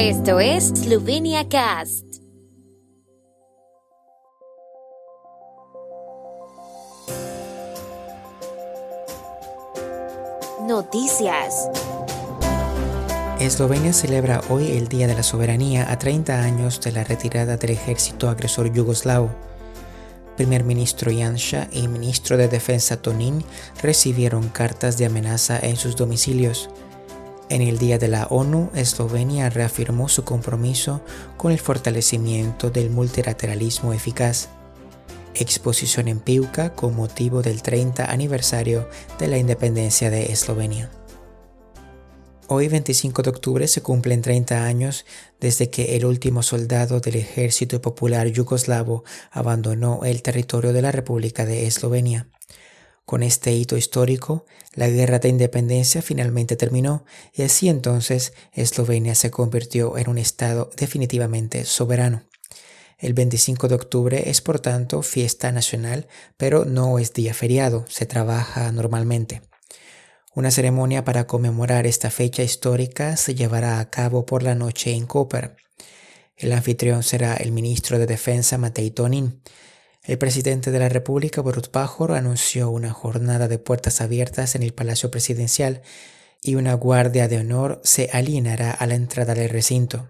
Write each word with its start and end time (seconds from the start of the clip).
Esto 0.00 0.38
es 0.38 0.68
Slovenia 0.68 1.48
Cast. 1.48 2.04
Noticias. 10.68 11.68
Eslovenia 13.40 13.92
celebra 13.92 14.40
hoy 14.48 14.70
el 14.70 14.86
Día 14.86 15.08
de 15.08 15.16
la 15.16 15.24
Soberanía 15.24 15.90
a 15.90 15.98
30 15.98 16.44
años 16.44 16.80
de 16.80 16.92
la 16.92 17.02
retirada 17.02 17.56
del 17.56 17.70
ejército 17.70 18.30
agresor 18.30 18.72
yugoslavo. 18.72 19.30
Primer 20.36 20.62
ministro 20.62 21.10
Janša 21.12 21.70
y 21.72 21.88
ministro 21.88 22.36
de 22.36 22.46
Defensa 22.46 23.02
Tonin 23.02 23.42
recibieron 23.82 24.48
cartas 24.50 24.96
de 24.96 25.06
amenaza 25.06 25.58
en 25.58 25.74
sus 25.74 25.96
domicilios. 25.96 26.70
En 27.50 27.62
el 27.62 27.78
Día 27.78 27.98
de 27.98 28.08
la 28.08 28.26
ONU, 28.26 28.70
Eslovenia 28.74 29.48
reafirmó 29.48 30.10
su 30.10 30.22
compromiso 30.22 31.00
con 31.38 31.50
el 31.50 31.58
fortalecimiento 31.58 32.68
del 32.70 32.90
multilateralismo 32.90 33.94
eficaz. 33.94 34.50
Exposición 35.34 36.08
en 36.08 36.20
Piuca 36.20 36.74
con 36.74 36.94
motivo 36.94 37.40
del 37.40 37.62
30 37.62 38.10
aniversario 38.10 38.86
de 39.18 39.28
la 39.28 39.38
independencia 39.38 40.10
de 40.10 40.30
Eslovenia. 40.30 40.90
Hoy 42.48 42.68
25 42.68 43.22
de 43.22 43.30
octubre 43.30 43.66
se 43.66 43.80
cumplen 43.80 44.20
30 44.20 44.64
años 44.64 45.06
desde 45.40 45.70
que 45.70 45.96
el 45.96 46.04
último 46.04 46.42
soldado 46.42 47.00
del 47.00 47.16
Ejército 47.16 47.80
Popular 47.80 48.26
Yugoslavo 48.26 49.04
abandonó 49.30 50.04
el 50.04 50.20
territorio 50.20 50.74
de 50.74 50.82
la 50.82 50.92
República 50.92 51.46
de 51.46 51.66
Eslovenia. 51.66 52.28
Con 53.08 53.22
este 53.22 53.52
hito 53.52 53.78
histórico, 53.78 54.44
la 54.74 54.86
guerra 54.86 55.18
de 55.18 55.30
independencia 55.30 56.02
finalmente 56.02 56.56
terminó 56.56 57.06
y 57.32 57.40
así 57.40 57.70
entonces 57.70 58.34
Eslovenia 58.52 59.14
se 59.14 59.30
convirtió 59.30 59.96
en 59.96 60.10
un 60.10 60.18
Estado 60.18 60.68
definitivamente 60.76 61.64
soberano. 61.64 62.24
El 62.98 63.14
25 63.14 63.68
de 63.68 63.76
octubre 63.76 64.28
es 64.28 64.42
por 64.42 64.60
tanto 64.60 65.00
fiesta 65.00 65.50
nacional, 65.52 66.06
pero 66.36 66.66
no 66.66 66.98
es 66.98 67.14
día 67.14 67.32
feriado, 67.32 67.86
se 67.88 68.04
trabaja 68.04 68.70
normalmente. 68.72 69.40
Una 70.34 70.50
ceremonia 70.50 71.02
para 71.02 71.26
conmemorar 71.26 71.86
esta 71.86 72.10
fecha 72.10 72.42
histórica 72.42 73.16
se 73.16 73.34
llevará 73.34 73.80
a 73.80 73.88
cabo 73.88 74.26
por 74.26 74.42
la 74.42 74.54
noche 74.54 74.92
en 74.92 75.06
Koper. 75.06 75.56
El 76.36 76.52
anfitrión 76.52 77.02
será 77.02 77.36
el 77.36 77.52
ministro 77.52 77.98
de 77.98 78.04
Defensa 78.04 78.58
Matei 78.58 78.90
Tonin. 78.90 79.40
El 80.08 80.16
presidente 80.16 80.70
de 80.70 80.78
la 80.78 80.88
República, 80.88 81.42
Borut 81.42 81.68
Pajor, 81.68 82.12
anunció 82.12 82.70
una 82.70 82.94
jornada 82.94 83.46
de 83.46 83.58
puertas 83.58 84.00
abiertas 84.00 84.54
en 84.54 84.62
el 84.62 84.72
Palacio 84.72 85.10
Presidencial 85.10 85.82
y 86.40 86.54
una 86.54 86.72
guardia 86.72 87.28
de 87.28 87.36
honor 87.36 87.82
se 87.84 88.08
alineará 88.10 88.70
a 88.70 88.86
la 88.86 88.94
entrada 88.94 89.34
del 89.34 89.50
recinto. 89.50 90.08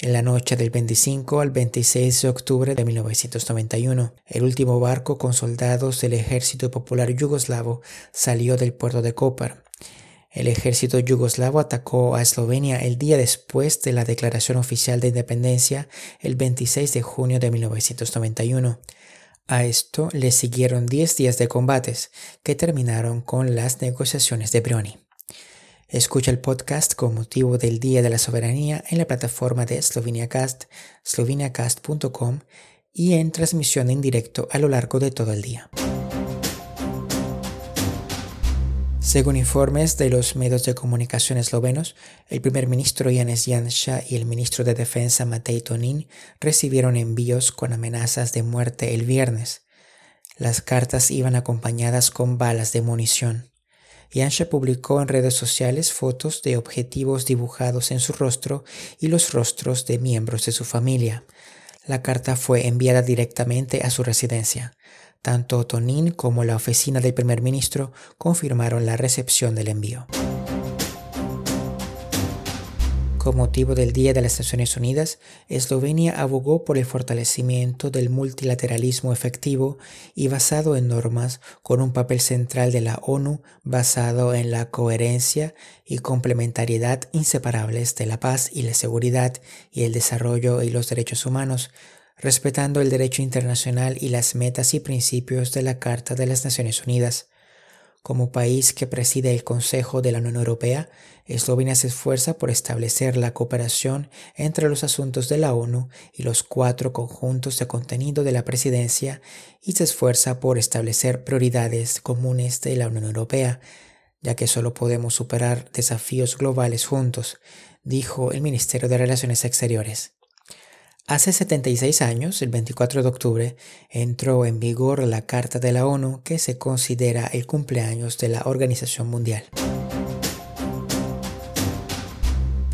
En 0.00 0.12
la 0.12 0.22
noche 0.22 0.56
del 0.56 0.70
25 0.70 1.40
al 1.40 1.52
26 1.52 2.22
de 2.22 2.28
octubre 2.28 2.74
de 2.74 2.84
1991, 2.84 4.12
el 4.26 4.42
último 4.42 4.80
barco 4.80 5.18
con 5.18 5.34
soldados 5.34 6.00
del 6.00 6.14
Ejército 6.14 6.72
Popular 6.72 7.08
Yugoslavo 7.08 7.82
salió 8.12 8.56
del 8.56 8.74
puerto 8.74 9.02
de 9.02 9.14
Koper. 9.14 9.65
El 10.36 10.48
ejército 10.48 10.98
yugoslavo 10.98 11.60
atacó 11.60 12.14
a 12.14 12.20
Eslovenia 12.20 12.76
el 12.76 12.98
día 12.98 13.16
después 13.16 13.80
de 13.80 13.94
la 13.94 14.04
declaración 14.04 14.58
oficial 14.58 15.00
de 15.00 15.08
independencia, 15.08 15.88
el 16.20 16.36
26 16.36 16.92
de 16.92 17.00
junio 17.00 17.40
de 17.40 17.50
1991. 17.50 18.78
A 19.46 19.64
esto 19.64 20.10
le 20.12 20.30
siguieron 20.32 20.84
10 20.84 21.16
días 21.16 21.38
de 21.38 21.48
combates, 21.48 22.10
que 22.42 22.54
terminaron 22.54 23.22
con 23.22 23.54
las 23.56 23.80
negociaciones 23.80 24.52
de 24.52 24.60
Brioni. 24.60 24.98
Escucha 25.88 26.30
el 26.32 26.38
podcast 26.38 26.92
con 26.92 27.14
motivo 27.14 27.56
del 27.56 27.80
Día 27.80 28.02
de 28.02 28.10
la 28.10 28.18
Soberanía 28.18 28.84
en 28.90 28.98
la 28.98 29.06
plataforma 29.06 29.64
de 29.64 29.80
SloveniaCast, 29.80 30.64
sloveniacast.com 31.02 32.40
y 32.92 33.14
en 33.14 33.32
transmisión 33.32 33.88
en 33.88 34.02
directo 34.02 34.48
a 34.50 34.58
lo 34.58 34.68
largo 34.68 34.98
de 34.98 35.10
todo 35.12 35.32
el 35.32 35.40
día. 35.40 35.70
Según 39.06 39.36
informes 39.36 39.96
de 39.98 40.10
los 40.10 40.34
medios 40.34 40.64
de 40.64 40.74
comunicación 40.74 41.38
eslovenos, 41.38 41.94
el 42.28 42.40
primer 42.40 42.66
ministro 42.66 43.08
Janez 43.08 43.44
Janša 43.46 44.02
y 44.04 44.16
el 44.16 44.26
ministro 44.26 44.64
de 44.64 44.74
Defensa 44.74 45.24
Matej 45.24 45.62
Tonin 45.62 46.08
recibieron 46.40 46.96
envíos 46.96 47.52
con 47.52 47.72
amenazas 47.72 48.32
de 48.32 48.42
muerte 48.42 48.94
el 48.94 49.04
viernes. 49.04 49.62
Las 50.38 50.60
cartas 50.60 51.12
iban 51.12 51.36
acompañadas 51.36 52.10
con 52.10 52.36
balas 52.36 52.72
de 52.72 52.82
munición. 52.82 53.52
Janša 54.12 54.46
publicó 54.46 55.00
en 55.00 55.06
redes 55.06 55.34
sociales 55.34 55.92
fotos 55.92 56.42
de 56.42 56.56
objetivos 56.56 57.26
dibujados 57.26 57.92
en 57.92 58.00
su 58.00 58.12
rostro 58.12 58.64
y 58.98 59.06
los 59.06 59.32
rostros 59.32 59.86
de 59.86 60.00
miembros 60.00 60.46
de 60.46 60.52
su 60.52 60.64
familia. 60.64 61.22
La 61.86 62.02
carta 62.02 62.34
fue 62.34 62.66
enviada 62.66 63.02
directamente 63.02 63.82
a 63.84 63.90
su 63.90 64.02
residencia. 64.02 64.76
Tanto 65.26 65.66
Tonin 65.66 66.12
como 66.12 66.44
la 66.44 66.54
oficina 66.54 67.00
del 67.00 67.12
primer 67.12 67.42
ministro 67.42 67.90
confirmaron 68.16 68.86
la 68.86 68.96
recepción 68.96 69.56
del 69.56 69.66
envío. 69.66 70.06
Con 73.18 73.36
motivo 73.36 73.74
del 73.74 73.92
Día 73.92 74.12
de 74.12 74.20
las 74.22 74.38
Naciones 74.38 74.76
Unidas, 74.76 75.18
Eslovenia 75.48 76.12
abogó 76.20 76.64
por 76.64 76.78
el 76.78 76.84
fortalecimiento 76.84 77.90
del 77.90 78.08
multilateralismo 78.08 79.12
efectivo 79.12 79.78
y 80.14 80.28
basado 80.28 80.76
en 80.76 80.86
normas 80.86 81.40
con 81.64 81.80
un 81.80 81.92
papel 81.92 82.20
central 82.20 82.70
de 82.70 82.82
la 82.82 83.00
ONU 83.02 83.42
basado 83.64 84.32
en 84.32 84.52
la 84.52 84.70
coherencia 84.70 85.56
y 85.84 85.98
complementariedad 85.98 87.00
inseparables 87.10 87.96
de 87.96 88.06
la 88.06 88.20
paz 88.20 88.48
y 88.52 88.62
la 88.62 88.74
seguridad 88.74 89.32
y 89.72 89.82
el 89.82 89.92
desarrollo 89.92 90.62
y 90.62 90.70
los 90.70 90.88
derechos 90.88 91.26
humanos, 91.26 91.70
respetando 92.18 92.80
el 92.80 92.90
derecho 92.90 93.22
internacional 93.22 93.98
y 94.00 94.08
las 94.08 94.34
metas 94.34 94.74
y 94.74 94.80
principios 94.80 95.52
de 95.52 95.62
la 95.62 95.78
Carta 95.78 96.14
de 96.14 96.26
las 96.26 96.44
Naciones 96.44 96.84
Unidas. 96.86 97.28
Como 98.02 98.30
país 98.30 98.72
que 98.72 98.86
preside 98.86 99.34
el 99.34 99.42
Consejo 99.42 100.00
de 100.00 100.12
la 100.12 100.18
Unión 100.18 100.36
Europea, 100.36 100.88
Eslovenia 101.26 101.74
se 101.74 101.88
esfuerza 101.88 102.38
por 102.38 102.50
establecer 102.50 103.16
la 103.16 103.34
cooperación 103.34 104.10
entre 104.36 104.68
los 104.68 104.84
asuntos 104.84 105.28
de 105.28 105.38
la 105.38 105.54
ONU 105.54 105.88
y 106.12 106.22
los 106.22 106.44
cuatro 106.44 106.92
conjuntos 106.92 107.58
de 107.58 107.66
contenido 107.66 108.22
de 108.22 108.30
la 108.30 108.44
presidencia 108.44 109.20
y 109.60 109.72
se 109.72 109.84
esfuerza 109.84 110.38
por 110.38 110.56
establecer 110.56 111.24
prioridades 111.24 112.00
comunes 112.00 112.60
de 112.60 112.76
la 112.76 112.86
Unión 112.86 113.04
Europea, 113.04 113.60
ya 114.22 114.36
que 114.36 114.46
solo 114.46 114.72
podemos 114.72 115.14
superar 115.14 115.70
desafíos 115.72 116.38
globales 116.38 116.86
juntos, 116.86 117.38
dijo 117.82 118.30
el 118.30 118.40
Ministerio 118.40 118.88
de 118.88 118.98
Relaciones 118.98 119.44
Exteriores. 119.44 120.15
Hace 121.08 121.32
76 121.32 122.02
años, 122.02 122.42
el 122.42 122.48
24 122.48 123.04
de 123.04 123.08
octubre, 123.08 123.56
entró 123.90 124.44
en 124.44 124.58
vigor 124.58 125.04
la 125.04 125.24
Carta 125.24 125.60
de 125.60 125.70
la 125.70 125.86
ONU 125.86 126.20
que 126.24 126.40
se 126.40 126.58
considera 126.58 127.28
el 127.28 127.46
cumpleaños 127.46 128.18
de 128.18 128.28
la 128.28 128.42
Organización 128.44 129.06
Mundial. 129.06 129.44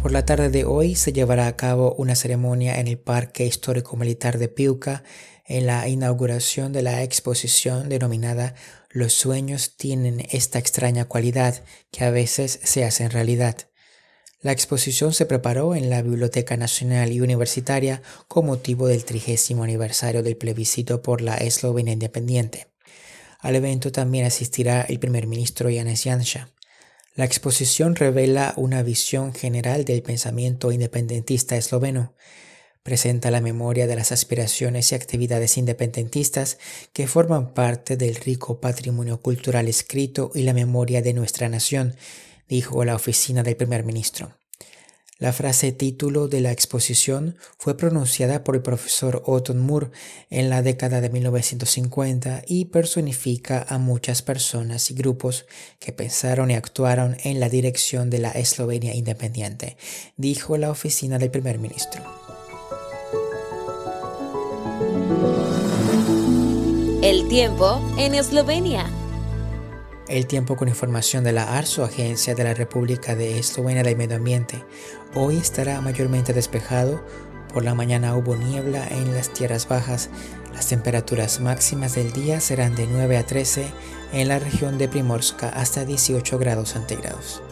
Por 0.01 0.13
la 0.13 0.25
tarde 0.25 0.49
de 0.49 0.65
hoy 0.65 0.95
se 0.95 1.13
llevará 1.13 1.47
a 1.47 1.57
cabo 1.59 1.95
una 1.99 2.15
ceremonia 2.15 2.81
en 2.81 2.89
el 2.89 2.99
Parque 2.99 3.45
Histórico 3.45 3.99
Militar 3.99 4.39
de 4.39 4.49
Piuca 4.49 5.05
en 5.45 5.67
la 5.67 5.87
inauguración 5.87 6.73
de 6.73 6.81
la 6.81 7.03
exposición 7.03 7.91
denominada 7.91 8.55
Los 8.89 9.13
sueños 9.13 9.77
tienen 9.77 10.27
esta 10.31 10.59
extraña 10.59 11.05
cualidad 11.05 11.63
que 11.91 12.05
a 12.05 12.11
veces 12.11 12.61
se 12.63 12.87
hacen 12.87 13.11
realidad. 13.11 13.69
La 14.43 14.51
exposición 14.51 15.15
se 15.15 15.25
preparó 15.25 15.77
en 15.77 15.89
la 15.89 16.03
Biblioteca 16.03 16.57
Nacional 16.57 17.13
y 17.13 17.21
Universitaria 17.21 18.03
con 18.27 18.47
motivo 18.47 18.89
del 18.89 19.05
trigésimo 19.05 19.63
aniversario 19.63 20.25
del 20.25 20.37
plebiscito 20.37 21.01
por 21.01 21.21
la 21.21 21.37
Eslovenia 21.37 21.93
independiente. 21.93 22.67
Al 23.39 23.55
evento 23.55 23.93
también 23.93 24.25
asistirá 24.25 24.83
el 24.83 24.99
primer 24.99 25.29
ministro 25.29 25.71
Janez 25.73 26.03
Janša. 26.03 26.49
La 27.15 27.25
exposición 27.25 27.95
revela 27.95 28.53
una 28.57 28.83
visión 28.83 29.33
general 29.33 29.85
del 29.85 30.03
pensamiento 30.03 30.73
independentista 30.73 31.57
esloveno. 31.57 32.15
Presenta 32.83 33.31
la 33.31 33.41
memoria 33.41 33.87
de 33.87 33.95
las 33.95 34.11
aspiraciones 34.11 34.91
y 34.91 34.97
actividades 34.97 35.57
independentistas 35.57 36.59
que 36.93 37.07
forman 37.07 37.55
parte 37.55 37.97
del 37.97 38.17
rico 38.17 38.61
patrimonio 38.61 39.21
cultural 39.21 39.69
escrito 39.69 40.33
y 40.35 40.43
la 40.43 40.53
memoria 40.53 41.01
de 41.01 41.13
nuestra 41.13 41.49
nación 41.49 41.95
dijo 42.49 42.85
la 42.85 42.95
oficina 42.95 43.43
del 43.43 43.57
primer 43.57 43.85
ministro. 43.85 44.35
La 45.23 45.33
frase 45.33 45.71
título 45.71 46.27
de 46.27 46.41
la 46.41 46.51
exposición 46.51 47.37
fue 47.57 47.77
pronunciada 47.77 48.43
por 48.43 48.57
el 48.57 48.63
profesor 48.63 49.23
Otton 49.25 49.61
Moore 49.61 49.93
en 50.31 50.51
la 50.51 50.63
década 50.63 51.01
de 51.01 51.11
1950 51.11 52.43
y 52.45 52.65
personifica 52.65 53.65
a 53.69 53.79
muchas 53.79 54.21
personas 54.21 54.91
y 54.91 54.95
grupos 54.95 55.47
que 55.79 55.93
pensaron 55.93 56.51
y 56.51 56.55
actuaron 56.55 57.17
en 57.23 57.39
la 57.39 57.49
dirección 57.49 58.11
de 58.11 58.19
la 58.19 58.33
Eslovenia 58.33 58.97
independiente, 58.97 59.77
dijo 60.17 60.57
la 60.57 60.73
oficina 60.73 61.21
del 61.21 61.31
primer 61.31 61.61
ministro. 61.61 62.03
El 67.01 67.29
tiempo 67.29 67.81
en 67.97 68.17
Eslovenia. 68.17 69.02
El 70.13 70.27
tiempo 70.27 70.57
con 70.57 70.69
información 70.69 71.25
de 71.25 71.33
la 71.33 71.57
ARSO, 71.57 71.85
Agencia 71.85 72.35
de 72.35 72.45
la 72.45 72.53
República 72.53 73.17
de 73.17 73.39
Eslovenia 73.39 73.83
del 73.83 73.97
Medio 73.97 74.17
Ambiente. 74.17 74.63
Hoy 75.15 75.39
estará 75.39 75.81
mayormente 75.81 76.35
despejado. 76.35 77.03
Por 77.51 77.65
la 77.65 77.75
mañana 77.75 78.15
hubo 78.15 78.37
niebla 78.37 78.87
en 78.89 79.15
las 79.15 79.33
tierras 79.33 79.67
bajas. 79.69 80.11
Las 80.53 80.69
temperaturas 80.69 81.41
máximas 81.41 81.95
del 81.95 82.13
día 82.13 82.41
serán 82.41 82.75
de 82.75 82.87
9 82.89 83.17
a 83.17 83.25
13 83.25 83.65
en 84.13 84.29
la 84.29 84.39
región 84.39 84.77
de 84.77 84.87
Primorska 84.87 85.49
hasta 85.49 85.87
18 85.87 86.39
grados 86.39 86.69
centígrados. 86.69 87.43